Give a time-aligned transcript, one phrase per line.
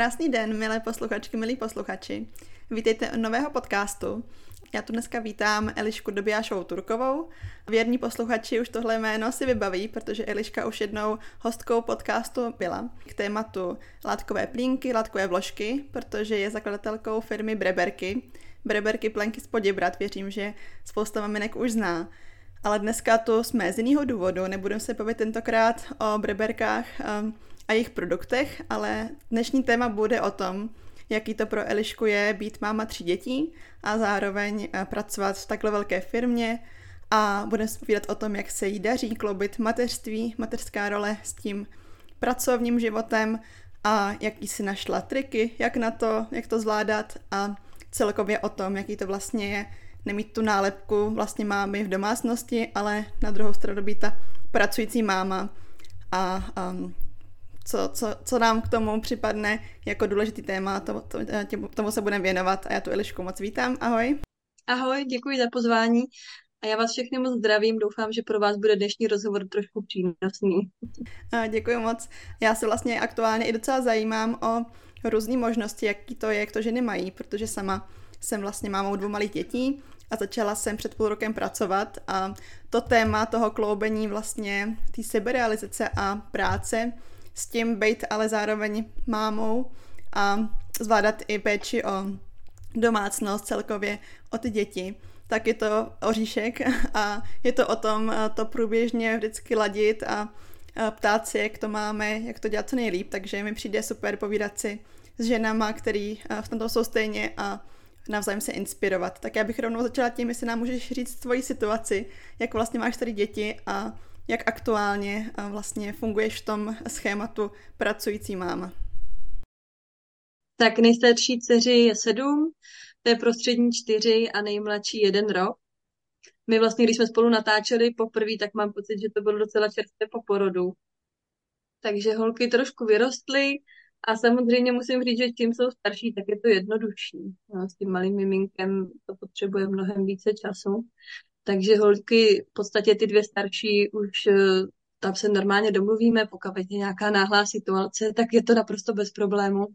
[0.00, 2.26] Krásný den, milé posluchačky, milí posluchači.
[2.70, 4.24] Vítejte u nového podcastu.
[4.74, 7.28] Já tu dneska vítám Elišku Dobijášovou Turkovou.
[7.68, 13.14] Věrní posluchači už tohle jméno si vybaví, protože Eliška už jednou hostkou podcastu byla k
[13.14, 18.22] tématu látkové plínky, látkové vložky, protože je zakladatelkou firmy Breberky.
[18.64, 20.54] Breberky plenky z Poděbrat, věřím, že
[20.84, 22.08] spousta maminek už zná.
[22.64, 26.86] Ale dneska tu jsme z jiného důvodu, nebudeme se bavit tentokrát o Breberkách
[27.70, 30.70] a jejich produktech, ale dnešní téma bude o tom,
[31.08, 33.52] jaký to pro Elišku je být máma tří dětí
[33.82, 36.58] a zároveň eh, pracovat v takhle velké firmě
[37.10, 41.66] a budeme povídat o tom, jak se jí daří kloubit mateřství, mateřská role s tím
[42.20, 43.40] pracovním životem
[43.84, 47.56] a jaký si našla triky, jak na to, jak to zvládat a
[47.90, 49.66] celkově o tom, jaký to vlastně je
[50.04, 54.16] nemít tu nálepku vlastně mámy v domácnosti, ale na druhou stranu být ta
[54.50, 55.48] pracující máma
[56.12, 56.94] a um,
[57.64, 62.00] co, co, co nám k tomu připadne jako důležitý téma, to, to, tě, tomu se
[62.00, 63.76] budeme věnovat a já tu Elišku moc vítám.
[63.80, 64.18] Ahoj.
[64.66, 66.02] Ahoj, děkuji za pozvání
[66.62, 67.78] a já vás všechny moc zdravím.
[67.78, 70.70] Doufám, že pro vás bude dnešní rozhovor trošku přínosný.
[71.32, 72.08] A děkuji moc.
[72.40, 74.64] Já se vlastně aktuálně i docela zajímám o
[75.04, 77.88] různé možnosti, jaký to je, jak to ženy mají, protože sama
[78.20, 82.34] jsem vlastně mámou dvou malých dětí a začala jsem před půl rokem pracovat a
[82.70, 86.92] to téma toho kloubení vlastně té seberealizace a práce
[87.34, 89.70] s tím být ale zároveň mámou
[90.12, 90.38] a
[90.80, 91.90] zvládat i péči o
[92.74, 93.98] domácnost celkově,
[94.30, 94.94] o ty děti,
[95.26, 96.60] tak je to oříšek
[96.94, 100.28] a je to o tom to průběžně vždycky ladit a
[100.90, 104.58] ptát si, jak to máme, jak to dělat co nejlíp, takže mi přijde super povídat
[104.58, 104.78] si
[105.18, 107.66] s ženama, který v tomto jsou stejně a
[108.08, 109.20] navzájem se inspirovat.
[109.20, 112.06] Tak já bych rovnou začala tím, jestli nám můžeš říct tvoji situaci,
[112.38, 113.92] jak vlastně máš tady děti a
[114.30, 118.72] jak aktuálně vlastně funguješ v tom schématu pracující máma.
[120.56, 122.52] Tak nejstarší dceři je sedm,
[123.02, 125.56] to je prostřední čtyři a nejmladší jeden rok.
[126.46, 130.06] My vlastně, když jsme spolu natáčeli poprvé, tak mám pocit, že to bylo docela čerstvé
[130.10, 130.72] po porodu.
[131.80, 133.58] Takže holky trošku vyrostly,
[134.08, 137.18] a samozřejmě musím říct, že čím jsou starší, tak je to jednodušší.
[137.54, 140.84] No, s tím malým miminkem to potřebuje mnohem více času.
[141.50, 144.62] Takže holky, v podstatě ty dvě starší už eh,
[145.00, 149.66] tam se normálně domluvíme, pokud je nějaká náhlá situace, tak je to naprosto bez problému.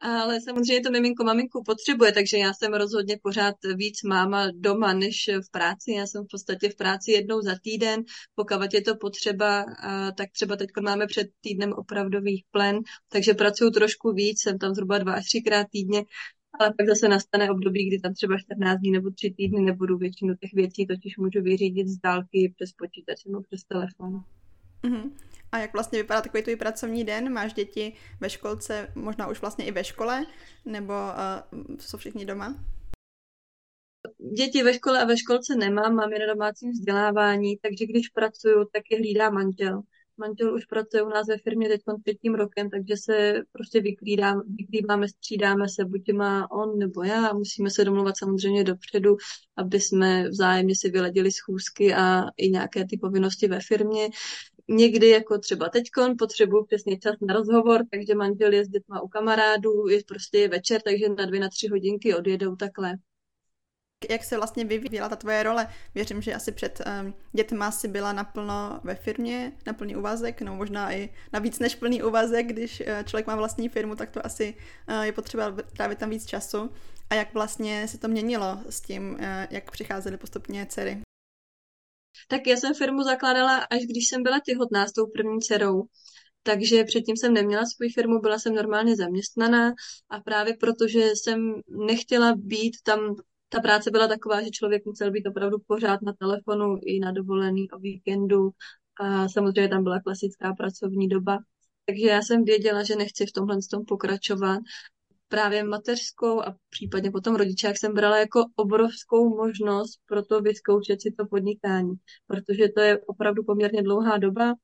[0.00, 5.14] Ale samozřejmě to miminko maminku potřebuje, takže já jsem rozhodně pořád víc máma doma než
[5.46, 5.92] v práci.
[5.92, 8.02] Já jsem v podstatě v práci jednou za týden,
[8.34, 9.64] pokud je to potřeba,
[10.16, 12.78] tak třeba teď máme před týdnem opravdových plen,
[13.08, 16.02] takže pracuju trošku víc, jsem tam zhruba dva až třikrát týdně,
[16.60, 20.34] ale pak zase nastane období, kdy tam třeba 14 dní nebo 3 týdny nebudu většinu
[20.34, 24.24] těch věcí, totiž můžu vyřídit z dálky přes počítač nebo přes telefon.
[24.82, 25.10] Mm-hmm.
[25.52, 27.32] A jak vlastně vypadá takový tvůj pracovní den?
[27.32, 30.26] Máš děti ve školce, možná už vlastně i ve škole,
[30.64, 32.64] nebo uh, jsou všichni doma?
[34.36, 38.64] Děti ve škole a ve školce nemám, mám je na domácím vzdělávání, takže když pracuju,
[38.72, 39.82] tak je hlídá manžel.
[40.18, 45.08] Manžel už pracuje u nás ve firmě teď třetím rokem, takže se prostě vyklídáme, vyklídáme,
[45.08, 47.32] střídáme se, buď má on nebo já.
[47.32, 49.16] Musíme se domluvat samozřejmě dopředu,
[49.56, 54.08] aby jsme vzájemně si vyladili schůzky a i nějaké ty povinnosti ve firmě
[54.68, 59.08] někdy jako třeba teďkon potřebuju přesně čas na rozhovor, takže manžel je s dětma u
[59.08, 62.94] kamarádů, je prostě večer, takže na dvě, na tři hodinky odjedou takhle.
[64.10, 65.68] Jak se vlastně vyvíjela ta tvoje role?
[65.94, 70.56] Věřím, že asi před um, dětma si byla naplno ve firmě, na plný úvazek, no
[70.56, 74.26] možná i na víc než plný úvazek, když uh, člověk má vlastní firmu, tak to
[74.26, 74.54] asi
[74.88, 76.70] uh, je potřeba trávit tam víc času.
[77.10, 79.18] A jak vlastně se to měnilo s tím, uh,
[79.50, 81.00] jak přicházely postupně dcery?
[82.28, 85.82] Tak já jsem firmu zakládala, až když jsem byla těhotná s tou první dcerou.
[86.42, 89.72] Takže předtím jsem neměla svou firmu, byla jsem normálně zaměstnaná
[90.10, 91.54] a právě protože jsem
[91.86, 93.16] nechtěla být tam,
[93.48, 97.70] ta práce byla taková, že člověk musel být opravdu pořád na telefonu i na dovolený
[97.70, 98.50] o víkendu
[99.00, 101.38] a samozřejmě tam byla klasická pracovní doba.
[101.86, 104.58] Takže já jsem věděla, že nechci v tomhle tom pokračovat
[105.28, 111.10] právě mateřskou a případně potom rodičák jsem brala jako obrovskou možnost pro to vyzkoušet si
[111.18, 111.94] to podnikání,
[112.26, 114.54] protože to je opravdu poměrně dlouhá doba.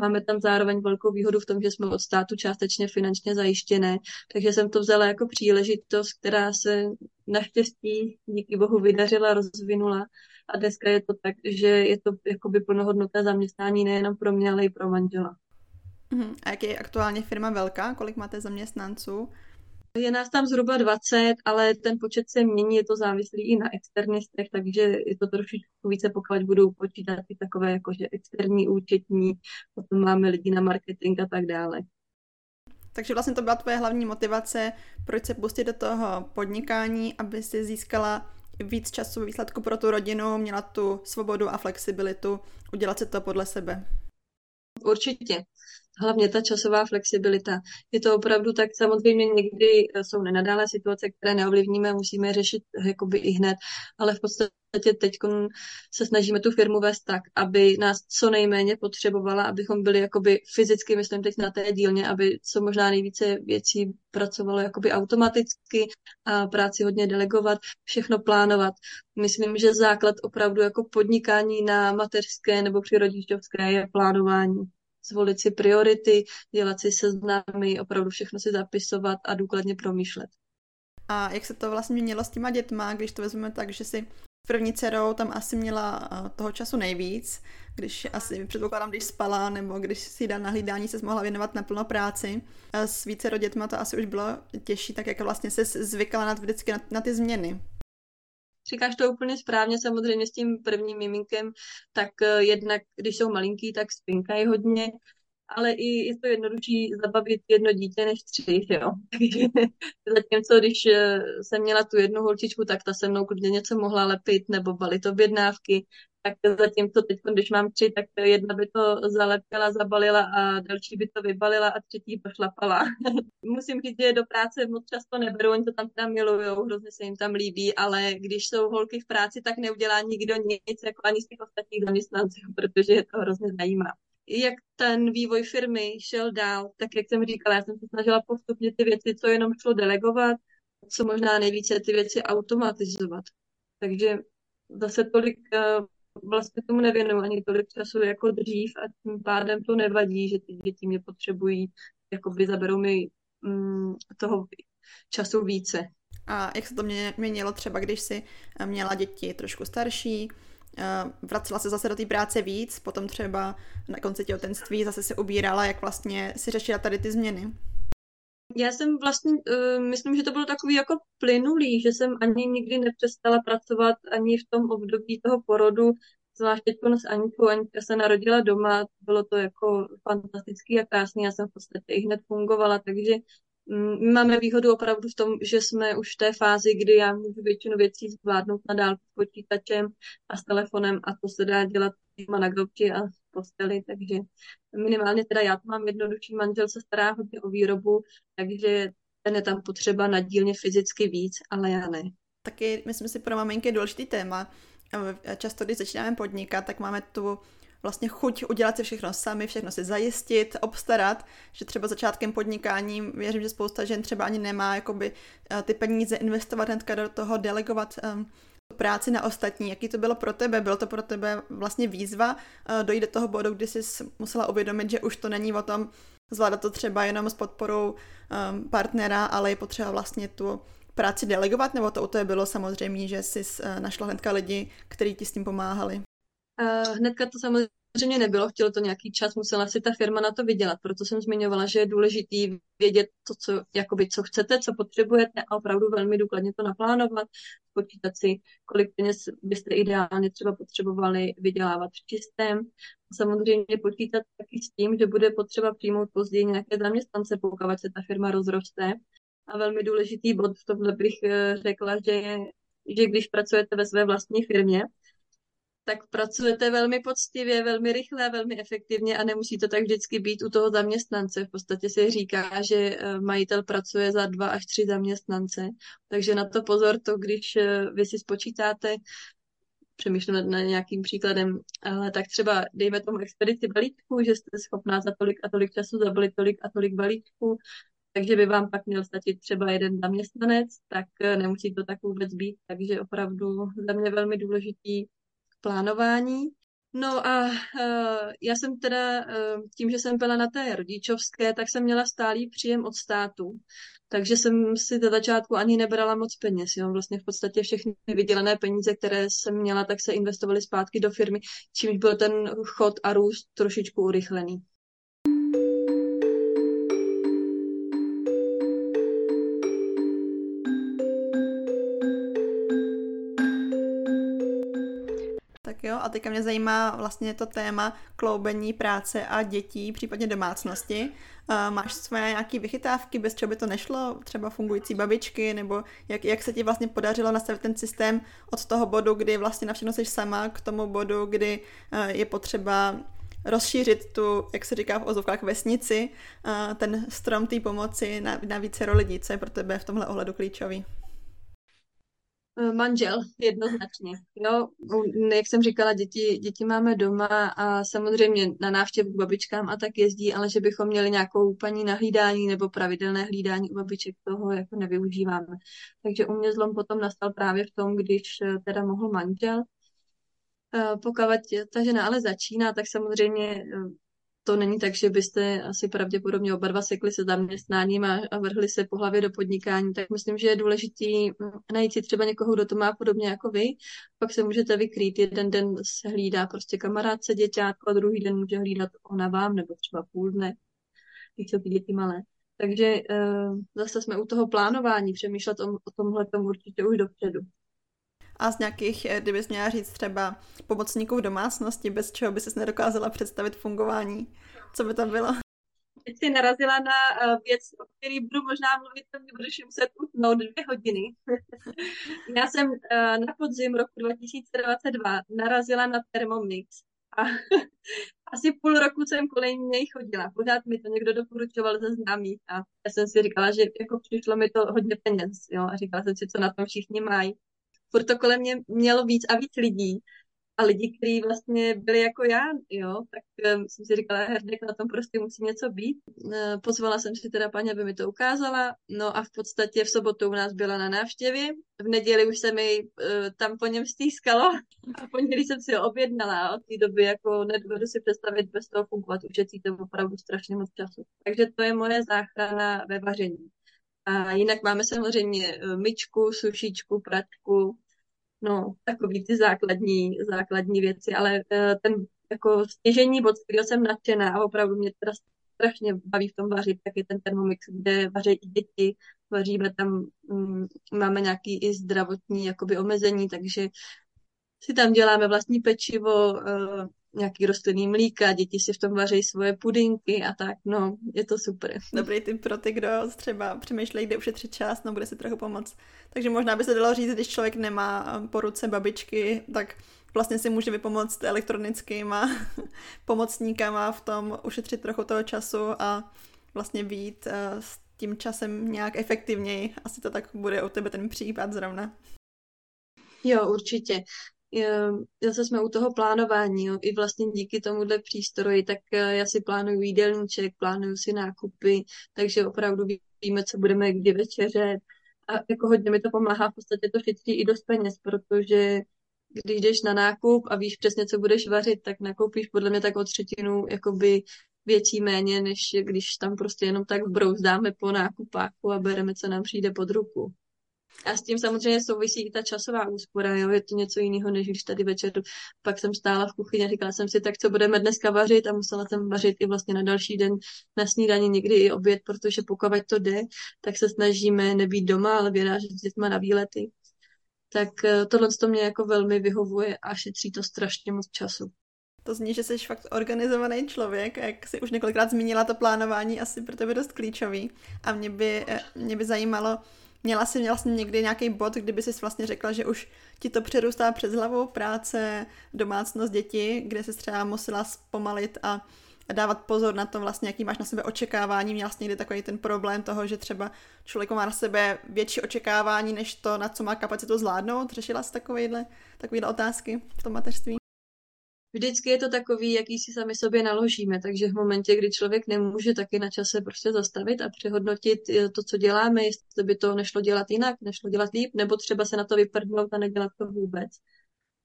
[0.00, 3.98] Máme tam zároveň velkou výhodu v tom, že jsme od státu částečně finančně zajištěné,
[4.32, 6.84] takže jsem to vzala jako příležitost, která se
[7.26, 10.06] naštěstí díky bohu vydařila, rozvinula
[10.54, 14.64] a dneska je to tak, že je to jakoby plnohodnotné zaměstnání nejenom pro mě, ale
[14.64, 15.36] i pro manžela.
[16.12, 16.34] Uh-huh.
[16.42, 17.94] A jak je aktuálně firma velká?
[17.94, 19.28] Kolik máte zaměstnanců?
[19.98, 23.66] Je nás tam zhruba 20, ale ten počet se mění, je to závislý i na
[23.74, 29.32] externistech, takže je to trošičku více, pokud budou počítat i takové jako, že externí účetní,
[29.74, 31.80] potom máme lidi na marketing a tak dále.
[32.92, 34.72] Takže vlastně to byla tvoje hlavní motivace,
[35.04, 38.34] proč se pustit do toho podnikání, aby si získala
[38.64, 42.40] víc času výsledku pro tu rodinu, měla tu svobodu a flexibilitu
[42.72, 43.86] udělat si to podle sebe.
[44.84, 45.44] Určitě
[46.00, 47.60] hlavně ta časová flexibilita.
[47.92, 49.66] Je to opravdu tak, samozřejmě někdy
[50.02, 53.56] jsou nenadále situace, které neovlivníme, musíme řešit jakoby i hned,
[53.98, 54.50] ale v podstatě
[55.00, 55.12] teď
[55.94, 60.96] se snažíme tu firmu vést tak, aby nás co nejméně potřebovala, abychom byli jakoby fyzicky,
[60.96, 65.86] myslím teď na té dílně, aby co možná nejvíce věcí pracovalo jakoby automaticky
[66.24, 68.74] a práci hodně delegovat, všechno plánovat.
[69.16, 74.56] Myslím, že základ opravdu jako podnikání na mateřské nebo při rodičovské je plánování
[75.08, 76.24] zvolit si priority,
[76.54, 80.30] dělat si seznamy, opravdu všechno si zapisovat a důkladně promýšlet.
[81.08, 84.06] A jak se to vlastně mělo s těma dětma, když to vezmeme tak, že si
[84.48, 87.42] první dcerou tam asi měla eh, toho času nejvíc,
[87.74, 91.62] když asi předpokládám, když spala nebo když si dala na hlídání, se mohla věnovat na
[91.62, 92.42] plno práci.
[92.72, 94.24] A s více dětma to asi už bylo
[94.64, 97.60] těžší, tak jak vlastně se zvykala na, vždycky na, na ty změny.
[98.70, 101.52] Říkáš to úplně správně, samozřejmě s tím prvním miminkem,
[101.92, 104.92] tak eh, jednak, když jsou malinký, tak spinkají hodně,
[105.48, 108.92] ale i je to jednodušší zabavit jedno dítě než tři, jo.
[109.10, 109.40] Takže
[110.14, 114.04] zatímco, když eh, jsem měla tu jednu holčičku, tak ta se mnou klidně něco mohla
[114.04, 115.86] lepit nebo balit objednávky,
[116.22, 121.08] tak zatímco teď, když mám tři, tak jedna by to zalepila, zabalila a další by
[121.08, 122.84] to vybalila a třetí pošlapala.
[123.42, 127.04] Musím říct, že do práce moc často neberou, oni to tam tam milujou, hrozně se
[127.04, 131.20] jim tam líbí, ale když jsou holky v práci, tak neudělá nikdo nic, jako ani
[131.22, 133.92] z těch ostatních zaměstnanců, protože je to hrozně zajímá.
[134.28, 138.74] Jak ten vývoj firmy šel dál, tak jak jsem říkala, já jsem se snažila postupně
[138.76, 140.36] ty věci, co jenom šlo delegovat,
[140.88, 143.24] co možná nejvíce ty věci automatizovat.
[143.80, 144.18] Takže
[144.68, 145.78] zase tolik eh,
[146.24, 150.52] vlastně tomu nevěnuju ani tolik času jako dřív a tím pádem to nevadí, že ty
[150.52, 151.72] děti mě potřebují,
[152.12, 153.08] jakoby zaberou mi
[153.42, 154.46] mm, toho
[155.10, 155.78] času více.
[156.26, 156.82] A jak se to
[157.16, 158.22] měnilo třeba, když jsi
[158.58, 160.28] eh, měla děti trošku starší,
[160.78, 160.84] eh,
[161.22, 163.56] vracela se zase do té práce víc, potom třeba
[163.88, 167.52] na konci těhotenství zase se ubírala, jak vlastně si řešila tady ty změny?
[168.56, 172.78] Já jsem vlastně, uh, myslím, že to bylo takový jako plynulý, že jsem ani nikdy
[172.78, 175.92] nepřestala pracovat ani v tom období toho porodu,
[176.38, 177.48] zvlášť teď s Aničkou.
[177.48, 182.00] Anička se narodila doma, bylo to jako fantastický a krásný, já jsem v podstatě i
[182.00, 183.14] hned fungovala, takže
[183.66, 187.14] mm, my máme výhodu opravdu v tom, že jsme už v té fázi, kdy já
[187.14, 189.88] můžu většinu věcí zvládnout na dálku s počítačem
[190.28, 191.92] a s telefonem a to se dá dělat
[192.28, 194.18] na gauči a v posteli, takže
[194.76, 198.02] minimálně teda já to mám jednodušší, manžel se stará hodně o výrobu,
[198.34, 198.90] takže
[199.22, 202.02] ten je tam potřeba nadílně fyzicky víc, ale já ne.
[202.42, 204.50] Taky myslím si pro maminky důležitý téma.
[205.36, 207.38] Často, když začínáme podnikat, tak máme tu
[207.82, 213.42] vlastně chuť udělat si všechno sami, všechno si zajistit, obstarat, že třeba začátkem podnikání věřím,
[213.42, 215.12] že spousta žen třeba ani nemá jakoby
[215.50, 218.30] eh, ty peníze investovat hnedka do toho, delegovat um,
[218.76, 219.68] práci na ostatní.
[219.68, 220.60] Jaký to bylo pro tebe?
[220.60, 224.90] Bylo to pro tebe vlastně výzva uh, dojít do toho bodu, kdy jsi musela uvědomit,
[224.90, 225.90] že už to není o tom
[226.30, 230.60] zvládat to třeba jenom s podporou um, partnera, ale je potřeba vlastně tu
[230.94, 235.14] práci delegovat, nebo to u toho bylo samozřejmě, že jsi uh, našla hnedka lidi, kteří
[235.14, 236.02] ti s tím pomáhali?
[236.60, 240.30] Uh, hnedka to samozřejmě samozřejmě nebylo, chtělo to nějaký čas, musela si ta firma na
[240.32, 240.78] to vydělat.
[240.82, 245.56] Proto jsem zmiňovala, že je důležitý vědět to, co, jakoby, co chcete, co potřebujete a
[245.56, 247.28] opravdu velmi důkladně to naplánovat,
[247.78, 252.58] počítat si, kolik peněz byste ideálně třeba potřebovali vydělávat v čistém.
[253.10, 257.88] A samozřejmě počítat taky s tím, že bude potřeba přijmout později nějaké zaměstnance, pokud se
[257.94, 258.92] ta firma rozroste.
[259.46, 262.38] A velmi důležitý bod v tomhle bych eh, řekla, že, je,
[262.96, 264.82] že když pracujete ve své vlastní firmě,
[265.88, 270.50] tak pracujete velmi poctivě, velmi rychle, velmi efektivně a nemusí to tak vždycky být u
[270.50, 271.44] toho zaměstnance.
[271.44, 275.68] V podstatě se říká, že eh, majitel pracuje za dva až tři zaměstnance,
[276.08, 278.96] takže na to pozor, to když eh, vy si spočítáte,
[279.96, 285.12] přemýšlím nad, nějakým příkladem, ale tak třeba dejme tomu expedici balíčku, že jste schopná za
[285.18, 287.58] tolik a tolik času zabalit tolik a tolik balíčků,
[288.12, 292.34] takže by vám pak měl stačit třeba jeden zaměstnanec, tak eh, nemusí to tak vůbec
[292.34, 293.46] být, takže opravdu
[293.86, 295.06] za mě velmi důležitý
[295.60, 296.44] plánování.
[296.92, 301.66] No a uh, já jsem teda, uh, tím, že jsem byla na té rodičovské, tak
[301.70, 303.58] jsem měla stálý příjem od státu.
[304.08, 306.70] Takže jsem si do začátku ani nebrala moc peněz.
[306.76, 306.92] Jo.
[306.92, 311.40] Vlastně v podstatě všechny vydělené peníze, které jsem měla, tak se investovaly zpátky do firmy,
[311.72, 312.32] čímž byl ten
[312.76, 314.62] chod a růst trošičku urychlený.
[326.08, 331.10] A teďka mě zajímá vlastně to téma kloubení práce a dětí, případně domácnosti.
[331.50, 334.20] Uh, máš své nějaké vychytávky, bez čeho by to nešlo?
[334.24, 338.86] Třeba fungující babičky, nebo jak, jak se ti vlastně podařilo nastavit ten systém od toho
[338.86, 341.60] bodu, kdy vlastně na všechno jsi sama, k tomu bodu, kdy
[341.92, 342.96] uh, je potřeba
[343.44, 346.08] rozšířit tu, jak se říká v ozovkách, vesnici,
[346.46, 350.06] uh, ten strom té pomoci na, na více lidí, co je pro tebe v tomhle
[350.06, 350.84] ohledu klíčový?
[352.60, 354.12] Eh, manžel, jednoznačně.
[354.36, 354.68] Jo,
[355.32, 359.98] jak jsem říkala, děti, děti máme doma a samozřejmě na návštěvu k babičkám a tak
[359.98, 364.52] jezdí, ale že bychom měli nějakou paní na hlídání nebo pravidelné hlídání u babiček, toho
[364.52, 365.56] jako nevyužíváme.
[366.02, 369.62] Takže u mě zlom potom nastal právě v tom, když eh, teda mohl manžel.
[370.74, 371.22] Eh, pokud
[371.72, 373.64] ta žena ale začíná, tak samozřejmě
[374.48, 378.68] to není tak, že byste asi pravděpodobně oba dva sekli se zaměstnáním a, a vrhli
[378.68, 381.30] se po hlavě do podnikání, tak myslím, že je důležitý
[381.72, 383.64] najít si třeba někoho, kdo to má podobně jako vy,
[384.18, 388.58] pak se můžete vykrýt, jeden den se hlídá prostě kamarádce děťátko a druhý den může
[388.58, 390.54] hlídat ona vám, nebo třeba půl dne,
[391.36, 392.22] když jsou ty děti malé.
[392.56, 397.40] Takže uh, zase jsme u toho plánování, přemýšlet o, o tomhle určitě už dopředu.
[398.38, 402.54] A z nějakých, eh, kdybys měla říct třeba pomocníků v domácnosti, bez čeho by ses
[402.54, 404.34] nedokázala představit fungování,
[404.74, 405.28] co by tam bylo?
[406.04, 406.98] Teď jsi narazila na
[407.34, 411.02] uh, věc, o které budu možná mluvit, to mi budeš muset utnout dvě hodiny.
[412.36, 412.76] Já jsem uh,
[413.26, 416.66] na podzim roku 2022 narazila na Thermomix
[417.18, 417.22] a
[418.32, 420.30] asi půl roku jsem kolem něj chodila.
[420.34, 424.36] Pořád mi to někdo doporučoval ze známých a já jsem si říkala, že jako přišlo
[424.36, 427.34] mi to hodně peněz, jo, a říkala jsem si, co na tom všichni mají
[427.90, 429.98] furt to kolem mě mělo víc a víc lidí.
[430.60, 432.40] A lidi, kteří vlastně byli jako já,
[432.70, 435.98] jo, tak um, jsem si říkala, herdek, na tom prostě musí něco být.
[436.24, 439.90] Uh, pozvala jsem si teda paní, aby mi to ukázala, no a v podstatě v
[439.90, 441.48] sobotu u nás byla na návštěvě,
[441.82, 442.86] v neděli už se mi uh,
[443.36, 444.44] tam po něm stýskalo
[444.94, 448.50] a v pondělí jsem si ho objednala a od té doby jako nedovedu si představit
[448.50, 451.02] bez toho fungovat, ušetří to opravdu strašně moc času.
[451.24, 453.50] Takže to je moje záchrana ve vaření.
[454.08, 457.78] A jinak máme samozřejmě eh, myčku, sušičku, pračku,
[458.42, 463.82] no, takový ty základní, základní věci, ale eh, ten jako stěžení bod, z kterého jsem
[463.82, 465.12] nadšená a opravdu mě teda
[465.54, 468.96] strašně baví v tom vařit, tak je ten Thermomix, kde vaří i děti,
[469.30, 473.68] vaříme tam, um, máme nějaký i zdravotní jakoby omezení, takže
[474.62, 479.56] si tam děláme vlastní pečivo, uh, nějaký rostlinný mlíka, děti si v tom vaří svoje
[479.56, 481.78] pudinky a tak, no, je to super.
[481.92, 485.76] Dobrý tip pro ty, kdo třeba přemýšlejí, kde ušetřit čas, no bude si trochu pomoct.
[486.10, 489.76] Takže možná by se dalo říct, když člověk nemá po ruce babičky, tak
[490.14, 492.30] vlastně si může vypomoct elektronickýma
[493.04, 496.12] pomocníkama v tom ušetřit trochu toho času a
[496.54, 499.74] vlastně být eh, s tím časem nějak efektivněji.
[499.84, 501.96] Asi to tak bude u tebe ten případ zrovna.
[503.24, 504.04] Jo, určitě
[505.22, 506.78] zase jsme u toho plánování, jo.
[506.82, 512.46] i vlastně díky tomuhle přístroji, tak eh, já si plánuju jídelníček, plánuju si nákupy, takže
[512.46, 512.84] opravdu
[513.22, 514.80] víme, co budeme kdy večeřet
[515.28, 518.80] a jako hodně mi to pomáhá, v podstatě to šetří i dost peněz, protože
[519.44, 522.96] když jdeš na nákup a víš přesně, co budeš vařit, tak nakoupíš podle mě tak
[522.96, 524.22] o třetinu jakoby
[524.66, 529.42] větší méně, než když tam prostě jenom tak brouzdáme po nákupáku a bereme, co nám
[529.42, 530.32] přijde pod ruku.
[531.04, 533.50] A s tím samozřejmě souvisí i ta časová úspora, jo?
[533.50, 535.12] je to něco jiného, než když tady večer
[535.62, 538.52] pak jsem stála v kuchyni a říkala jsem si, tak co budeme dneska vařit a
[538.52, 540.32] musela jsem vařit i vlastně na další den
[540.76, 543.20] na snídaní, někdy i oběd, protože pokud to jde,
[543.60, 546.70] tak se snažíme nebýt doma, ale vyrážet s dětma na výlety.
[547.48, 551.50] Tak eh, tohle to mě jako velmi vyhovuje a šetří to strašně moc času.
[552.02, 556.42] To zní, že jsi fakt organizovaný člověk, jak si už několikrát zmínila, to plánování asi
[556.42, 557.50] pro tebe dost klíčový.
[557.82, 559.58] A mě by, eh, mě by zajímalo,
[560.02, 562.88] Měla jsi vlastně někdy nějaký bod, kdyby jsi vlastně řekla, že už
[563.18, 568.66] ti to přerůstá přes hlavu, práce, domácnost, děti, kde jsi třeba musela zpomalit a
[569.12, 571.54] dávat pozor na to vlastně, jaký máš na sebe očekávání.
[571.54, 573.50] Měla jsi někdy takový ten problém toho, že třeba
[573.84, 577.72] člověk má na sebe větší očekávání, než to, na co má kapacitu zvládnout.
[577.72, 578.66] Řešila jsi takovýhle,
[578.98, 580.67] takovýhle otázky v tom mateřství?
[581.52, 585.74] Vždycky je to takový, jaký si sami sobě naložíme, takže v momentě, kdy člověk nemůže
[585.74, 590.00] taky na čase prostě zastavit a přehodnotit eh, to, co děláme, jestli by to nešlo
[590.00, 593.70] dělat jinak, nešlo dělat líp, nebo třeba se na to vyprdnout a nedělat to vůbec.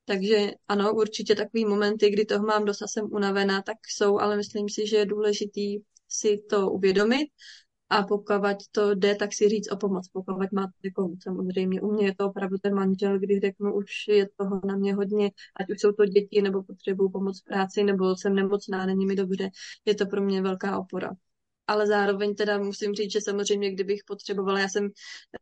[0.05, 4.37] Takže ano, určitě takový momenty, kdy toho mám dost a jsem unavená, tak jsou, ale
[4.37, 7.27] myslím si, že je důležitý si to uvědomit
[7.93, 8.33] a pokud
[8.71, 11.09] to jde, tak si říct o pomoc, pokud máte někoho.
[11.23, 14.95] Samozřejmě u mě je to opravdu ten manžel, když řeknu, už je toho na mě
[14.95, 19.05] hodně, ať už jsou to děti, nebo potřebuju pomoc v práci, nebo jsem nemocná, není
[19.05, 19.49] mi dobře,
[19.85, 21.11] je to pro mě velká opora.
[21.67, 24.89] ale zároveň teda musím říct, že samozřejmě, kdybych potřebovala, já jsem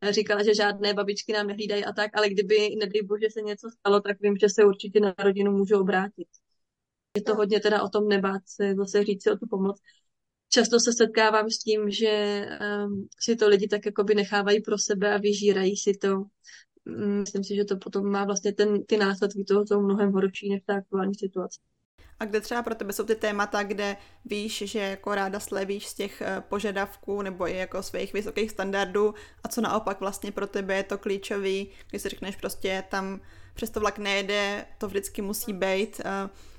[0.01, 3.69] eh, říkala, že žádné babičky nám nehlídají a tak, ale kdyby, nedej bože, se něco
[3.79, 6.27] stalo, tak vím, že se určitě na rodinu můžu obrátit.
[7.15, 9.79] Je to hodně teda o tom nebát se, zase říct si o tu pomoc.
[10.53, 12.45] Často se setkávám s tím, že
[12.85, 16.23] um, si to lidi tak jakoby nechávají pro sebe a vyžírají si to.
[16.85, 20.49] Mm, myslím si, že to potom má vlastně ten, ty následky toho jsou mnohem horší
[20.49, 21.59] než ta aktuální situace.
[22.19, 25.93] A kde třeba pro tebe jsou ty témata, kde víš, že jako ráda slevíš z
[25.93, 30.75] těch eh, požadavků nebo i jako svých vysokých standardů a co naopak vlastně pro tebe
[30.75, 33.21] je to klíčový, když si řekneš prostě tam
[33.53, 36.01] přes to vlak nejede, to vždycky musí být.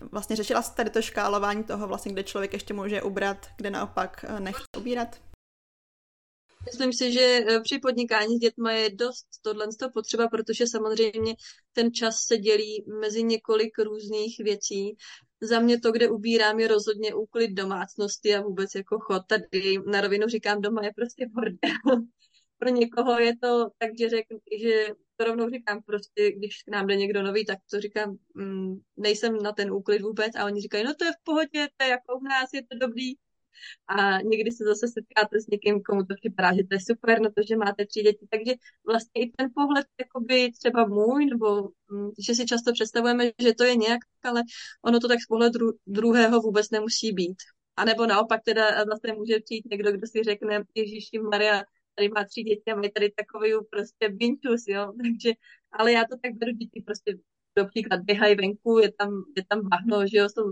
[0.01, 4.25] Vlastně řešila jsi tady to škálování toho vlastně, kde člověk ještě může ubrat, kde naopak
[4.29, 5.21] eh, nechce ubírat?
[6.67, 11.35] Myslím si, že eh, při podnikání s dětma je dost tohle potřeba, protože samozřejmě
[11.73, 14.97] ten čas se dělí mezi několik různých věcí.
[15.41, 19.23] Za mě to, kde ubírám, je rozhodně úklid domácnosti a vůbec jako chod.
[19.27, 21.79] Tady na rovinu říkám, doma je prostě bordel.
[22.59, 24.27] Pro někoho je to tak, že, řek,
[24.63, 24.87] že
[25.23, 29.37] to rovnou říkám, prostě když k nám jde někdo nový, tak to říkám, mm, nejsem
[29.43, 32.19] na ten úklid vůbec a oni říkají, no to je v pohodě, to je jako
[32.19, 33.15] u nás, je to dobrý,
[33.89, 37.31] a někdy se zase setkáte s někým, komu to připadá, že to je super, no
[37.31, 38.27] to, že máte tři děti.
[38.31, 38.55] Takže
[38.87, 43.65] vlastně i ten pohled, jakoby třeba můj, nebo mm, že si často představujeme, že to
[43.65, 44.43] je nějak, ale
[44.83, 47.37] ono to tak z pohledu druhého vůbec nemusí být.
[47.77, 51.63] A nebo naopak teda zase může přijít někdo, kdo si řekne, Ježíši Maria,
[51.95, 55.33] tady má tři děti a mají tady takový prostě binčus, jo, takže,
[55.73, 57.19] ale já to tak beru, děti prostě
[57.57, 60.45] například běhají venku, je tam, je tam bahno, že jo, jsou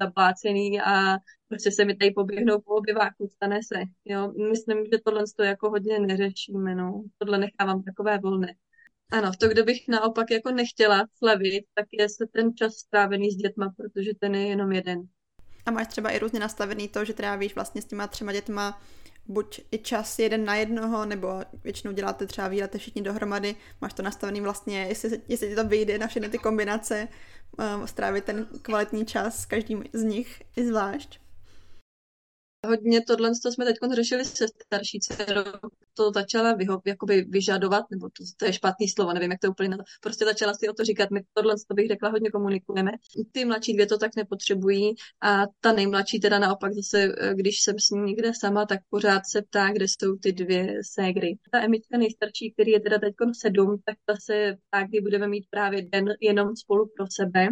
[0.00, 1.16] zaplácený a
[1.48, 3.80] prostě se mi tady poběhnou po obyváku, stane se.
[4.04, 4.32] Jo?
[4.50, 7.04] Myslím, že tohle to jako hodně neřešíme, no.
[7.18, 8.54] Tohle nechávám takové volné.
[9.12, 13.36] Ano, to, kde bych naopak jako nechtěla slevit, tak je se ten čas strávený s
[13.36, 15.02] dětma, protože ten je jenom jeden.
[15.66, 18.82] A máš třeba i různě nastavený to, že trávíš vlastně s těma třema dětma
[19.28, 21.28] buď i čas jeden na jednoho, nebo
[21.64, 25.98] většinou děláte třeba výlety všichni dohromady, máš to nastavený vlastně, jestli, jestli ti to vyjde
[25.98, 27.08] na všechny ty kombinace,
[27.58, 31.20] uh, strávit ten kvalitní čas s každým z nich i zvlášť.
[32.66, 35.44] Hodně tohle to jsme teď řešili se starší dcerou,
[35.96, 39.68] to začala vyho, jakoby vyžadovat, nebo to, to, je špatný slovo, nevím, jak to úplně
[39.68, 39.82] na to.
[40.00, 42.92] Prostě začala si o to říkat, my tohle to bych řekla, hodně komunikujeme.
[43.32, 47.90] Ty mladší dvě to tak nepotřebují a ta nejmladší teda naopak zase, když jsem s
[47.90, 51.38] ní někde sama, tak pořád se ptá, kde jsou ty dvě ségry.
[51.52, 55.46] Ta Emička nejstarší, který je teda teď sedm, tak ta se ptá, kdy budeme mít
[55.50, 57.48] právě den jenom spolu pro sebe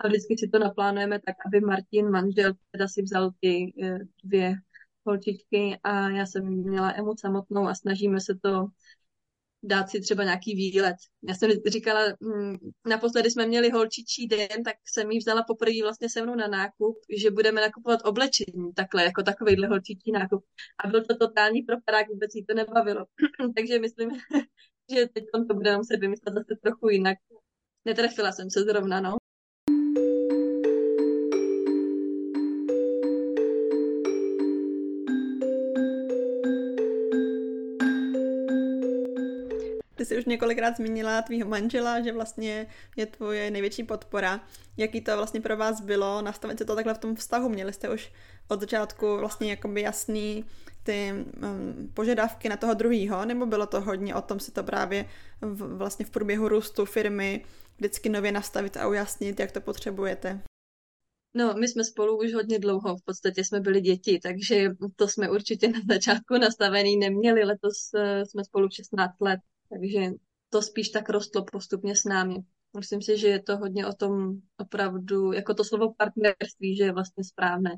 [0.00, 4.54] a vždycky si to naplánujeme tak, aby Martin, manžel, teda si vzal ty eh, dvě
[5.08, 8.66] holčičky a já jsem měla emu samotnou a snažíme se to
[9.62, 10.96] dát si třeba nějaký výlet.
[11.28, 16.10] Já jsem říkala, hm, naposledy jsme měli holčičí den, tak jsem jí vzala poprvé vlastně
[16.10, 20.44] se mnou na nákup, že budeme nakupovat oblečení, takhle, jako takovýhle holčičí nákup.
[20.84, 23.06] A byl to totální propadák, vůbec jí to nebavilo.
[23.56, 24.10] Takže myslím,
[24.94, 27.18] že teď to budeme muset vymyslet zase trochu jinak.
[27.84, 29.16] Netrefila jsem se zrovna, no.
[39.98, 44.40] Ty jsi už několikrát zmínila tvýho manžela, že vlastně je tvoje největší podpora.
[44.76, 47.48] Jaký to vlastně pro vás bylo nastavit se to takhle v tom vztahu?
[47.48, 48.12] Měli jste už
[48.48, 50.44] od začátku vlastně jakoby jasný
[50.82, 55.04] ty um, požadavky na toho druhýho, nebo bylo to hodně o tom si to právě
[55.40, 57.44] v, vlastně v průběhu růstu firmy
[57.76, 60.40] vždycky nově nastavit a ujasnit, jak to potřebujete?
[61.34, 65.30] No, my jsme spolu už hodně dlouho, v podstatě jsme byli děti, takže to jsme
[65.30, 67.44] určitě na začátku nastavený neměli.
[67.44, 70.10] Letos uh, jsme spolu 16 let, takže
[70.50, 72.36] to spíš tak rostlo postupně s námi.
[72.76, 76.92] Myslím si, že je to hodně o tom opravdu, jako to slovo partnerství, že je
[76.92, 77.70] vlastně správné.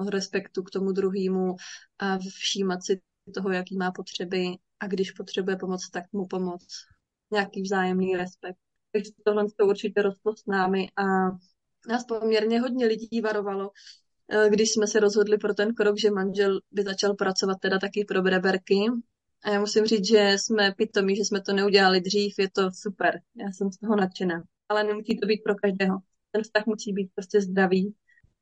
[0.00, 1.56] O respektu k tomu druhému
[1.98, 3.00] a všímat si
[3.34, 4.46] toho, jaký má potřeby
[4.80, 6.66] a když potřebuje pomoc, tak mu pomoc.
[7.30, 8.58] Nějaký vzájemný respekt.
[8.92, 11.02] Takže tohle to určitě rostlo s námi a
[11.88, 13.70] nás poměrně hodně lidí varovalo,
[14.28, 18.04] eh, když jsme se rozhodli pro ten krok, že manžel by začal pracovat teda taky
[18.04, 18.86] pro breberky,
[19.42, 23.20] a já musím říct, že jsme pitomí, že jsme to neudělali dřív, je to super.
[23.36, 24.42] Já jsem z toho nadšená.
[24.68, 25.98] Ale nemusí to být pro každého.
[26.30, 27.94] Ten vztah musí být prostě zdravý.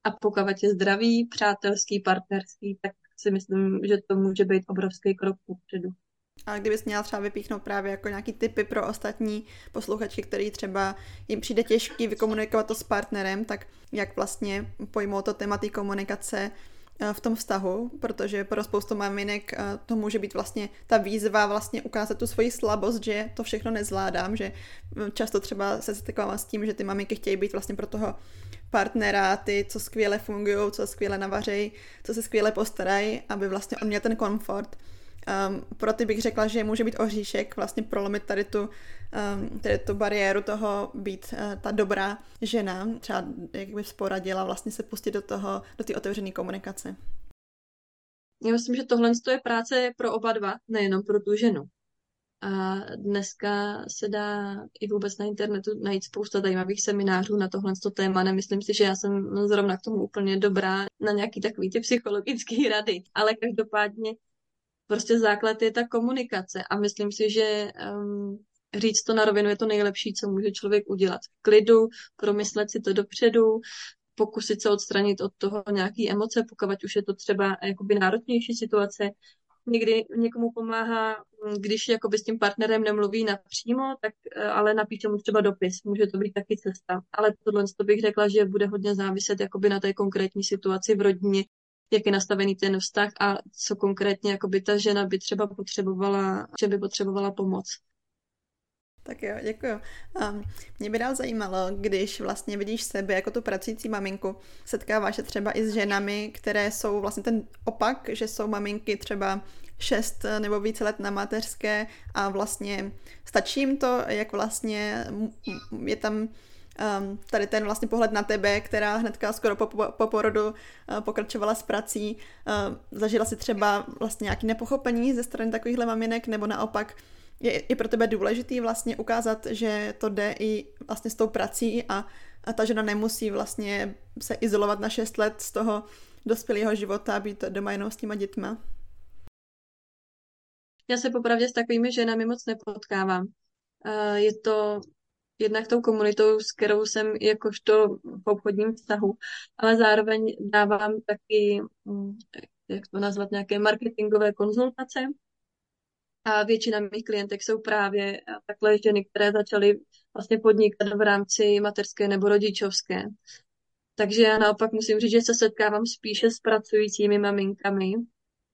[0.05, 5.37] A pokud je zdravý, přátelský, partnerský, tak si myslím, že to může být obrovský krok
[5.47, 5.89] kupředu.
[6.47, 10.97] A kdybys měla třeba vypíchnout právě jako nějaký typy pro ostatní posluchačky, který třeba
[11.29, 16.51] jim přijde těžký vykomunikovat to s partnerem, tak jak vlastně pojmout to téma té komunikace
[17.13, 19.53] v tom vztahu, protože pro spoustu maminek
[19.87, 24.37] to může být vlastně ta výzva vlastně ukázat tu svoji slabost, že to všechno nezvládám,
[24.37, 24.53] že
[25.13, 28.15] často třeba se setkávám s tím, že ty maminky chtějí být vlastně pro toho
[28.71, 31.73] partnera, ty, co skvěle fungují, co skvěle navařejí,
[32.05, 34.77] co se skvěle postarají, aby vlastně on měl ten komfort.
[35.49, 39.79] Um, pro ty bych řekla, že může být oříšek vlastně prolomit tady tu, um, tady
[39.79, 45.11] tu bariéru toho být uh, ta dobrá žena, třeba jak bych poradila vlastně se pustit
[45.11, 46.97] do toho, do té otevřené komunikace.
[48.45, 51.63] Já myslím, že tohle je práce pro oba dva, nejenom pro tu ženu.
[52.43, 58.23] A dneska se dá i vůbec na internetu najít spousta zajímavých seminářů na tohle téma.
[58.23, 62.69] Nemyslím si, že já jsem zrovna k tomu úplně dobrá na nějaký takový ty psychologické
[62.71, 64.13] rady, ale každopádně
[64.91, 68.39] prostě základ je ta komunikace a myslím si, že um,
[68.75, 71.21] říct to na rovinu je to nejlepší, co může člověk udělat.
[71.25, 73.61] V klidu, promyslet si to dopředu,
[74.15, 79.11] pokusit se odstranit od toho nějaké emoce, pokud už je to třeba jakoby náročnější situace.
[79.67, 81.17] Někdy někomu pomáhá,
[81.61, 85.83] když jakoby s tím partnerem nemluví napřímo, tak eh, ale napíše mu třeba dopis.
[85.85, 87.01] Může to být taky cesta.
[87.13, 91.01] Ale tohle to bych řekla, že bude hodně záviset jakoby na té konkrétní situaci v
[91.01, 91.45] rodině,
[91.91, 96.69] jak je nastavený ten vztah a co konkrétně jakoby ta žena by třeba potřebovala, že
[96.69, 97.67] by potřebovala pomoc.
[99.03, 99.81] Tak jo, děkuji.
[100.31, 100.43] Um,
[100.79, 105.59] mě by dál zajímalo, když vlastně vidíš sebe jako tu pracující maminku, setkáváš se třeba
[105.59, 109.41] i s ženami, které jsou vlastně ten opak, že jsou maminky třeba
[109.79, 112.93] šest nebo více let na mateřské a vlastně
[113.25, 115.07] stačí jim to, jak vlastně
[115.85, 116.29] je tam
[116.81, 120.55] um, tady ten vlastně pohled na tebe, která hnedka skoro po, po porodu uh,
[121.01, 126.47] pokračovala s prací, uh, zažila si třeba vlastně nějaké nepochopení ze strany takovýchhle maminek, nebo
[126.47, 126.97] naopak
[127.41, 131.85] je i pro tebe důležitý vlastně ukázat, že to jde i vlastně s tou prací
[131.89, 132.07] a,
[132.45, 135.83] a ta žena nemusí vlastně se izolovat na 6 let z toho
[136.27, 138.59] dospělého života a být doma jenom s těma dětma.
[140.89, 143.27] Já se popravdě s takovými ženami moc nepotkávám.
[144.15, 144.81] Je to
[145.41, 149.15] jednak tou komunitou, s kterou jsem jakožto v obchodním vztahu,
[149.59, 152.19] ale zároveň dávám taky, mm,
[152.69, 155.01] jak to nazvat, nějaké marketingové konzultace.
[156.25, 159.81] A většina mých klientek jsou právě takhle ženy, které začaly
[160.15, 163.03] vlastně podnikat v rámci materské nebo rodičovské.
[163.95, 167.93] Takže já naopak musím říct, že se setkávám spíše s pracujícími maminkami,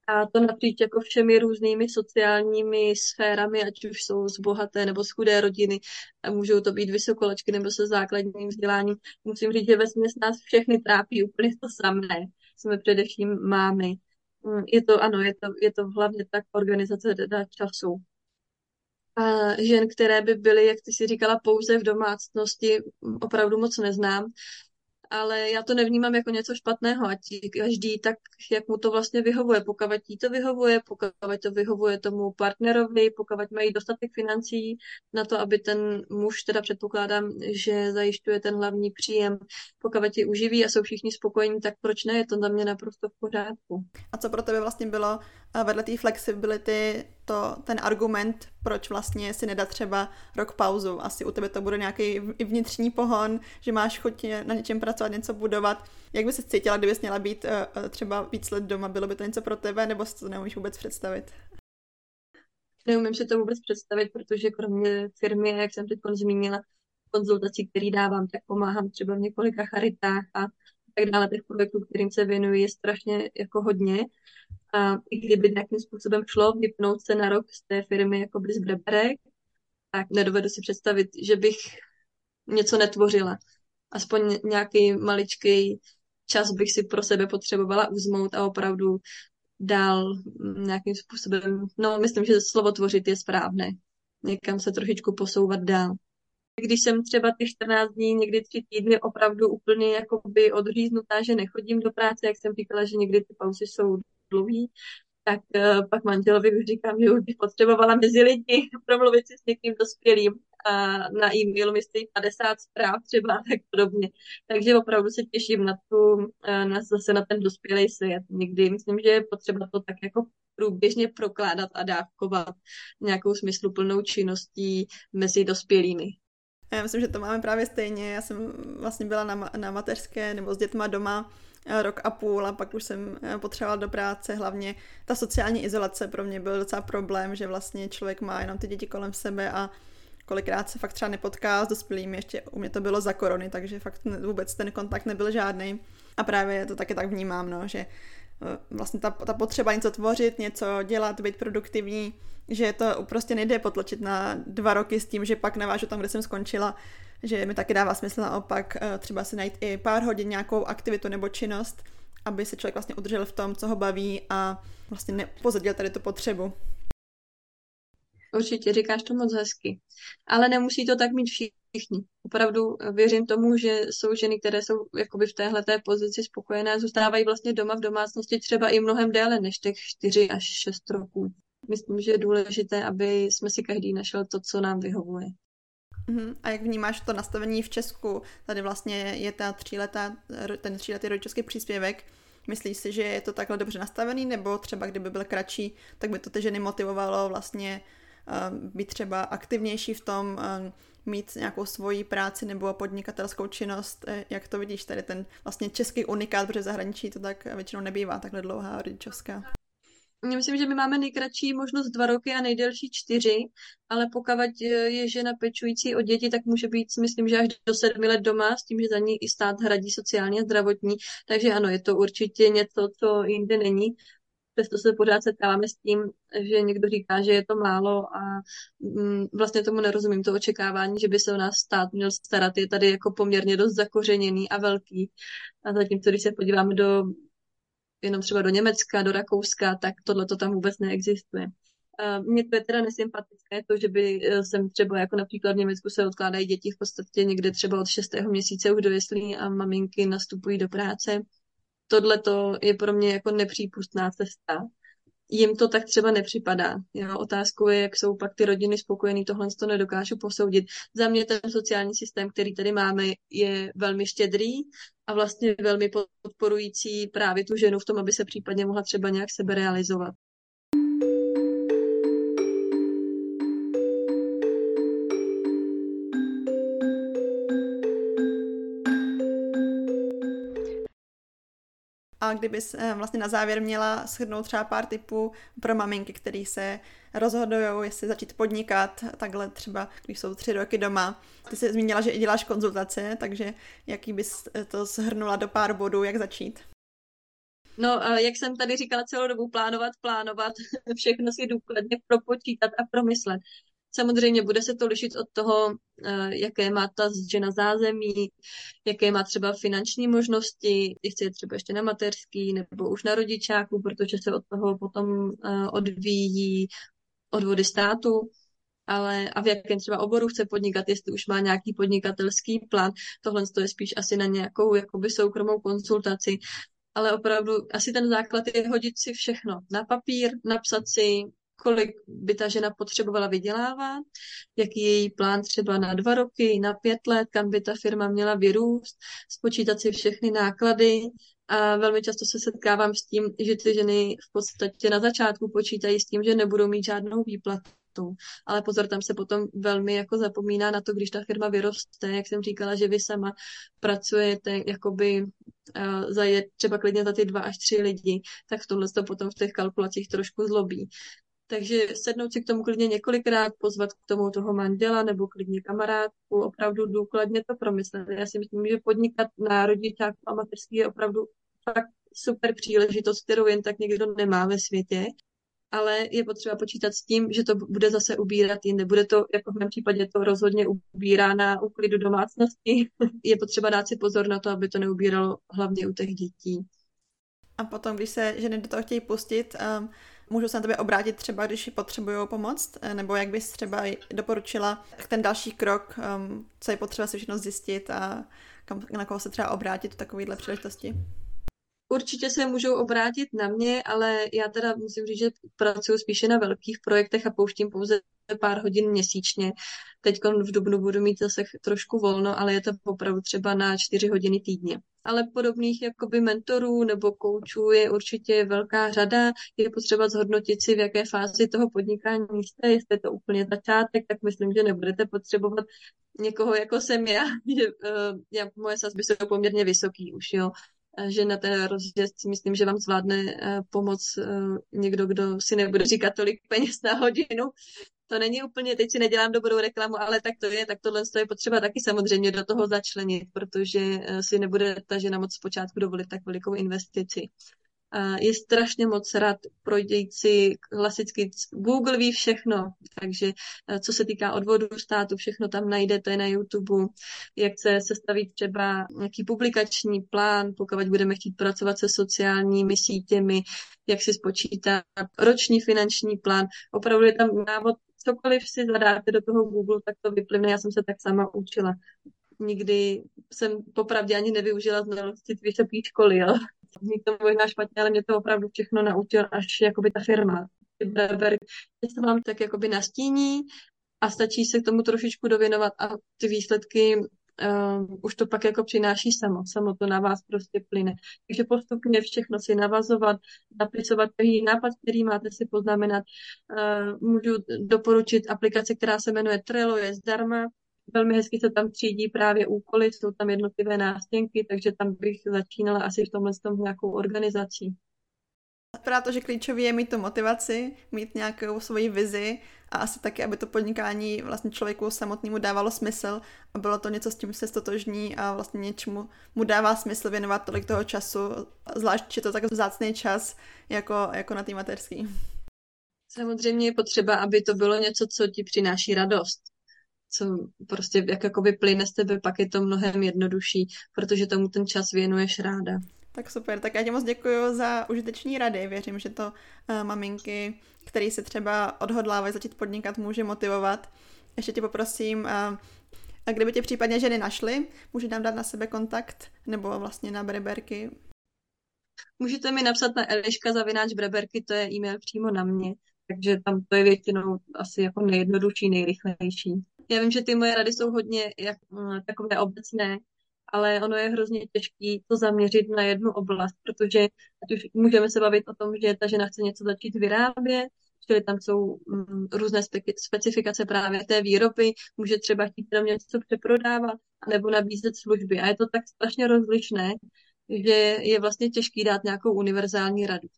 [0.06, 5.10] a to napříč jako všemi různými sociálními sférami, ať už jsou z bohaté nebo z
[5.10, 5.80] chudé rodiny,
[6.22, 8.96] a můžou to být vysokolačky nebo se základním vzděláním.
[9.24, 9.84] Musím říct, že ve
[10.20, 12.26] nás všechny trápí úplně to samé.
[12.56, 13.94] Jsme především mámy.
[14.42, 17.14] Mm, je to, ano, je to, je to hlavně tak organizace
[17.50, 17.96] času.
[19.16, 19.22] A
[19.62, 22.78] žen, které by byly, jak ty si říkala, pouze v domácnosti,
[23.22, 24.32] opravdu moc neznám
[25.10, 27.18] ale já to nevnímám jako něco špatného, ať
[27.58, 28.16] každý tak,
[28.52, 29.60] jak mu to vlastně vyhovuje.
[29.60, 31.08] Pokud jí to vyhovuje, pokud
[31.42, 34.78] to vyhovuje tomu partnerovi, pokud mají dostatek financí
[35.12, 39.38] na to, aby ten muž, teda předpokládám, že zajišťuje ten hlavní příjem,
[39.78, 42.14] pokud ji uživí a jsou všichni spokojení, tak proč ne?
[42.14, 43.84] Je to na mě naprosto v pořádku.
[44.12, 45.18] A co pro tebe vlastně bylo
[45.64, 51.04] vedle té flexibility to, ten argument, proč vlastně si nedat třeba rok pauzu.
[51.04, 55.34] Asi u tebe to bude nějaký vnitřní pohon, že máš chuť na něčem pracovat, něco
[55.34, 55.84] budovat.
[56.12, 58.88] Jak by se cítila, kdybys měla být uh, třeba víc let doma?
[58.88, 61.32] Bylo by to něco pro tebe, nebo si to neumíš vůbec představit?
[62.86, 66.60] Neumím si to vůbec představit, protože kromě firmy, jak jsem teď zmínila,
[67.10, 70.40] konzultací, který dávám, tak pomáhám třeba v několika charitách a
[70.94, 71.28] tak dále.
[71.28, 74.04] Těch projektů, kterým se věnuji, je strašně jako hodně.
[74.76, 78.58] A i kdyby nějakým způsobem šlo vypnout se na rok z té firmy jako z
[78.58, 79.20] breberek,
[79.90, 81.56] tak nedovedu si představit, že bych
[82.46, 83.38] něco netvořila.
[83.90, 85.80] Aspoň nějaký maličký
[86.26, 88.96] čas bych si pro sebe potřebovala uzmout a opravdu
[89.60, 90.14] dál
[90.56, 93.70] nějakým způsobem, no myslím, že slovo tvořit je správné.
[94.22, 95.94] Někam se trošičku posouvat dál.
[96.60, 101.80] Když jsem třeba ty 14 dní, někdy tři týdny opravdu úplně jakoby odříznutá, že nechodím
[101.80, 103.98] do práce, jak jsem říkala, že někdy ty pauzy jsou
[104.30, 104.70] dlouhý,
[105.24, 109.46] tak uh, pak manželovi už říkám, že už bych potřebovala mezi lidi promluvit si s
[109.46, 110.32] někým dospělým
[110.66, 114.10] a na e-mailu mi stojí 50 zpráv třeba a tak podobně.
[114.46, 116.24] Takže opravdu se těším na tu, uh,
[116.64, 118.22] na, zase na ten dospělý svět.
[118.30, 122.54] Někdy myslím, že je potřeba to tak jako průběžně prokládat a dávkovat
[123.00, 126.04] nějakou smysluplnou činností mezi dospělými.
[126.70, 128.14] Já myslím, že to máme právě stejně.
[128.14, 131.30] Já jsem vlastně byla na, na mateřské nebo s dětma doma
[131.68, 134.34] Eh, rok a půl a pak už jsem eh, potřebovala do práce.
[134.34, 134.74] Hlavně
[135.04, 138.86] ta sociální izolace pro mě byl docela problém, že vlastně člověk má jenom ty děti
[138.86, 139.70] kolem sebe a
[140.26, 143.80] kolikrát se fakt třeba nepotká s dospělými, ještě u mě to bylo za korony, takže
[143.80, 145.80] fakt vůbec ten kontakt nebyl žádný.
[146.16, 147.86] A právě to taky tak vnímám, no, že
[148.70, 152.14] vlastně ta, ta potřeba něco tvořit, něco dělat, být produktivní,
[152.48, 156.08] že to prostě nejde potlačit na dva roky s tím, že pak navážu tam, kde
[156.08, 156.76] jsem skončila,
[157.22, 161.08] že mi taky dává smysl naopak eh, třeba si najít i pár hodin nějakou aktivitu
[161.08, 161.82] nebo činnost,
[162.24, 166.00] aby se člověk vlastně udržel v tom, co ho baví a vlastně nepozadil tady tu
[166.00, 166.52] potřebu.
[168.34, 169.80] Určitě, říkáš to moc hezky.
[170.26, 171.65] Ale nemusí to tak mít všichni.
[172.22, 177.52] Opravdu věřím tomu, že jsou ženy, které jsou jakoby v téhle pozici spokojené, zůstávají vlastně
[177.52, 181.32] doma v domácnosti třeba i mnohem déle než těch 4 až 6 roků.
[181.68, 185.26] Myslím, že je důležité, aby jsme si každý našel to, co nám vyhovuje.
[186.08, 186.36] Uh-huh.
[186.42, 188.22] A jak vnímáš to nastavení v Česku?
[188.46, 190.16] Tady vlastně je ta tříletá,
[190.60, 192.04] ten tříletý rodičovský příspěvek.
[192.48, 196.18] Myslíš si, že je to takhle dobře nastavený, nebo třeba kdyby byl kratší, tak by
[196.18, 197.80] to ty ženy motivovalo vlastně
[198.74, 200.72] být třeba aktivnější v tom, uh,
[201.06, 204.04] mít nějakou svoji práci nebo podnikatelskou činnost.
[204.08, 208.18] Eh, jak to vidíš, tady ten vlastně český unikát, protože zahraničí to tak většinou nebývá
[208.18, 209.42] takhle dlouhá rodičovská.
[210.24, 213.36] Myslím, že my máme nejkratší možnost dva roky a nejdelší čtyři,
[213.88, 218.08] ale pokud je žena pečující o děti, tak může být, myslím, že až do sedmi
[218.08, 220.96] let doma, s tím, že za ní i stát hradí sociálně a zdravotní.
[221.28, 223.88] Takže ano, je to určitě něco, co jinde není.
[224.56, 226.02] Přesto se pořád setkáváme s tím,
[226.40, 228.20] že někdo říká, že je to málo a
[228.80, 230.22] mm, vlastně tomu nerozumím.
[230.22, 233.74] To očekávání, že by se o nás stát měl starat, je tady jako poměrně dost
[233.74, 235.10] zakořeněný a velký.
[235.64, 237.04] A zatímco, když se podíváme do
[238.02, 241.46] jenom třeba do Německa, do Rakouska, tak tohle to tam vůbec neexistuje.
[242.22, 245.90] Mně to je teda nesympatické, to, že by e, jsem třeba jako například v Německu
[245.90, 248.14] se odkládají děti v podstatě někde třeba od 6.
[248.28, 251.20] měsíce už do jeslí a maminky nastupují do práce.
[251.88, 254.66] Tohle to je pro mě jako nepřípustná cesta.
[255.30, 256.74] Jim to tak třeba nepřipadá.
[256.94, 257.18] Jo?
[257.18, 260.64] Otázkou je, jak jsou pak ty rodiny spokojený, tohle to nedokážu posoudit.
[260.94, 264.52] Za mě ten sociální systém, který tady máme, je velmi štědrý
[265.06, 265.90] a vlastně velmi
[266.22, 269.54] podporující právě tu ženu v tom, aby se případně mohla třeba nějak sebe
[282.30, 286.80] A kdybys eh, vlastně na závěr měla shrnout třeba pár tipů pro maminky, které se
[287.14, 291.22] rozhodují, jestli začít podnikat, takhle třeba, když jsou tři roky doma.
[291.50, 293.54] Ty jsi zmínila, že i děláš konzultace, takže
[293.86, 296.60] jaký bys eh, to shrnula do pár bodů, jak začít?
[297.78, 300.52] No, jak jsem tady říkala celou dobu, plánovat, plánovat,
[300.96, 303.40] všechno si důkladně propočítat a promyslet.
[303.92, 308.28] Samozřejmě bude se to lišit od toho, eh, jaké má ta žena zázemí,
[308.84, 313.82] jaké má třeba finanční možnosti, jestli je třeba ještě na mateřský nebo už na rodičáku,
[313.82, 316.68] protože se od toho potom eh, odvíjí
[317.30, 318.30] odvody státu,
[318.86, 323.42] ale a v jakém třeba oboru chce podnikat, jestli už má nějaký podnikatelský plán, tohle
[323.60, 326.38] je spíš asi na nějakou jakoby soukromou konsultaci,
[326.94, 331.22] ale opravdu asi ten základ je hodit si všechno na papír, napsat si,
[331.62, 334.02] kolik by ta žena potřebovala vydělávat,
[334.56, 338.08] jaký je její plán třeba na dva roky, na pět let, kam by ta firma
[338.08, 338.96] měla vyrůst,
[339.28, 341.00] spočítat si všechny náklady
[341.48, 346.00] a velmi často se setkávám s tím, že ty ženy v podstatě na začátku počítají
[346.00, 348.14] s tím, že nebudou mít žádnou výplatu.
[348.46, 352.26] Ale pozor, tam se potom velmi jako zapomíná na to, když ta firma vyroste, jak
[352.26, 353.32] jsem říkala, že vy sama
[353.80, 358.66] pracujete jakoby uh, za je, třeba klidně za ty dva až tři lidi, tak v
[358.66, 360.88] tomhle to potom v těch kalkulacích trošku zlobí.
[361.46, 366.40] Takže sednout si k tomu klidně několikrát, pozvat k tomu toho manžela nebo klidně kamarádku,
[366.42, 368.08] opravdu důkladně to promyslet.
[368.08, 371.20] Já si myslím, že podnikat na rodičáku a mateřský je opravdu
[371.64, 375.06] fakt super příležitost, kterou jen tak někdo nemá ve světě
[375.70, 378.84] ale je potřeba počítat s tím, že to bude zase ubírat jinde.
[378.84, 382.90] Bude to, jako v mém případě, to rozhodně ubírá na úklidu domácnosti.
[383.24, 386.66] je potřeba dát si pozor na to, aby to neubíralo hlavně u těch dětí.
[387.58, 389.90] A potom, když se ženy do toho chtějí pustit, um,
[390.30, 394.84] Můžu se na tebe obrátit třeba, když potřebují pomoc, eh, nebo jak bys třeba doporučila
[395.08, 398.24] ten další krok, um, co je potřeba si všechno zjistit a
[398.64, 400.94] kam, na koho se třeba obrátit v takovéhle příležitosti?
[401.88, 406.38] Určitě se můžou obrátit na mě, ale já teda musím říct, že pracuji spíše na
[406.38, 408.00] velkých projektech a pouštím pouze
[408.40, 409.52] pár hodin měsíčně.
[410.00, 414.08] Teď v Dubnu budu mít zase trošku volno, ale je to opravdu třeba na čtyři
[414.08, 414.80] hodiny týdně.
[415.04, 419.32] Ale podobných jakoby mentorů nebo koučů je určitě velká řada.
[419.56, 422.68] Je potřeba zhodnotit si, v jaké fázi toho podnikání jste.
[422.68, 425.64] Jestli je to úplně začátek, tak myslím, že nebudete potřebovat
[426.20, 427.24] někoho jako jsem já,
[427.58, 430.50] že uh, já, moje sazby jsou poměrně vysoký už, jo
[431.08, 433.30] že na ten rozjezd si myslím, že vám zvládne uh,
[433.70, 437.44] pomoc uh, někdo, kdo si nebude říkat tolik peněz na hodinu,
[438.06, 441.26] to není úplně, teď si nedělám dobrou reklamu, ale tak to je, tak tohle je
[441.26, 446.08] potřeba taky samozřejmě do toho začlenit, protože eh, si nebude ta žena moc zpočátku dovolit
[446.08, 447.28] tak velikou investici.
[448.20, 451.30] Je strašně moc rad projít si klasicky.
[451.52, 453.32] Google ví všechno, takže
[453.80, 456.86] co se týká odvodu státu, všechno tam najdete na YouTube,
[457.36, 463.42] jak se sestavit třeba nějaký publikační plán, pokud budeme chtít pracovat se sociálními sítěmi,
[463.86, 464.82] jak si spočítat
[465.18, 466.46] roční finanční plán.
[466.72, 470.50] Opravdu je tam návod, cokoliv si zadáte do toho Google, tak to vyplyne.
[470.50, 471.74] Já jsem se tak sama učila.
[472.38, 476.34] Nikdy jsem popravdě ani nevyužila znalosti vysoké školy, jo.
[476.82, 480.46] Zní to možná špatně, ale mě to opravdu všechno naučil až jakoby ta firma.
[480.84, 481.36] Breber
[481.94, 483.40] se vám tak jakoby nastíní
[484.00, 488.64] a stačí se k tomu trošičku dověnovat a ty výsledky uh, už to pak jako
[488.64, 490.92] přináší samo, samo to na vás prostě plyne.
[491.28, 493.16] Takže postupně všechno si navazovat,
[493.60, 496.04] napisovat každý nápad, který máte si poznamenat.
[496.52, 500.46] Uh, můžu doporučit aplikaci, která se jmenuje Trello, je zdarma,
[500.94, 505.80] velmi hezky se tam třídí právě úkoly, jsou tam jednotlivé nástěnky, takže tam bych začínala
[505.80, 507.76] asi v tomhle s tom nějakou organizací.
[508.76, 513.24] Vypadá to, že klíčový je mít tu motivaci, mít nějakou svoji vizi a asi taky,
[513.24, 516.20] aby to podnikání vlastně člověku samotnému dávalo smysl
[516.54, 520.38] a bylo to něco, s tím se stotožní a vlastně něčemu mu dává smysl věnovat
[520.38, 521.18] tolik toho času,
[521.76, 523.36] zvlášť, že to tak vzácný čas
[523.68, 525.08] jako, jako na té mateřský.
[526.08, 529.55] Samozřejmě je potřeba, aby to bylo něco, co ti přináší radost
[530.16, 534.66] co prostě jak jakoby plyne z tebe, pak je to mnohem jednodušší, protože tomu ten
[534.66, 535.78] čas věnuješ ráda.
[536.12, 538.66] Tak super, tak já ti moc děkuji za užiteční rady.
[538.66, 543.92] Věřím, že to uh, maminky, které se třeba odhodlávají začít podnikat, může motivovat.
[544.36, 545.58] Ještě tě poprosím, uh,
[546.26, 550.24] a kdyby tě případně ženy našly, může nám dát na sebe kontakt nebo vlastně na
[550.24, 550.90] Breberky?
[552.18, 555.74] Můžete mi napsat na Eliška zavináč Breberky, to je e-mail přímo na mě,
[556.08, 559.64] takže tam to je většinou asi jako nejjednodušší, nejrychlejší.
[559.88, 562.98] Já vím, že ty moje rady jsou hodně jak, mm, takové obecné,
[563.52, 567.00] ale ono je hrozně těžké to zaměřit na jednu oblast, protože
[567.42, 570.68] ať už můžeme se bavit o tom, že ta žena chce něco začít vyrábět,
[571.06, 576.18] čili tam jsou mm, různé spe- specifikace právě té výroby, může třeba chtít tam něco
[576.26, 576.96] přeprodávat,
[577.28, 578.40] nebo nabízet služby.
[578.40, 579.94] A je to tak strašně rozlišné,
[580.64, 580.72] že
[581.02, 583.28] je vlastně těžký dát nějakou univerzální radu.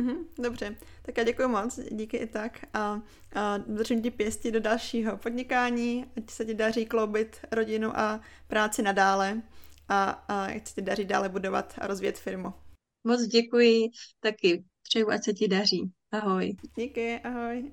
[0.00, 3.02] Mm-hmm, dobře, tak já děkuji moc, díky i tak a,
[3.34, 8.82] a držím ti pěstí do dalšího podnikání, ať se ti daří kloubit rodinu a práci
[8.82, 9.42] nadále
[9.88, 12.52] a, a ať se ti daří dále budovat a rozvíjet firmu.
[13.04, 13.88] Moc děkuji,
[14.20, 15.92] taky přeju, ať se ti daří.
[16.12, 16.56] Ahoj.
[16.76, 17.72] Díky, ahoj.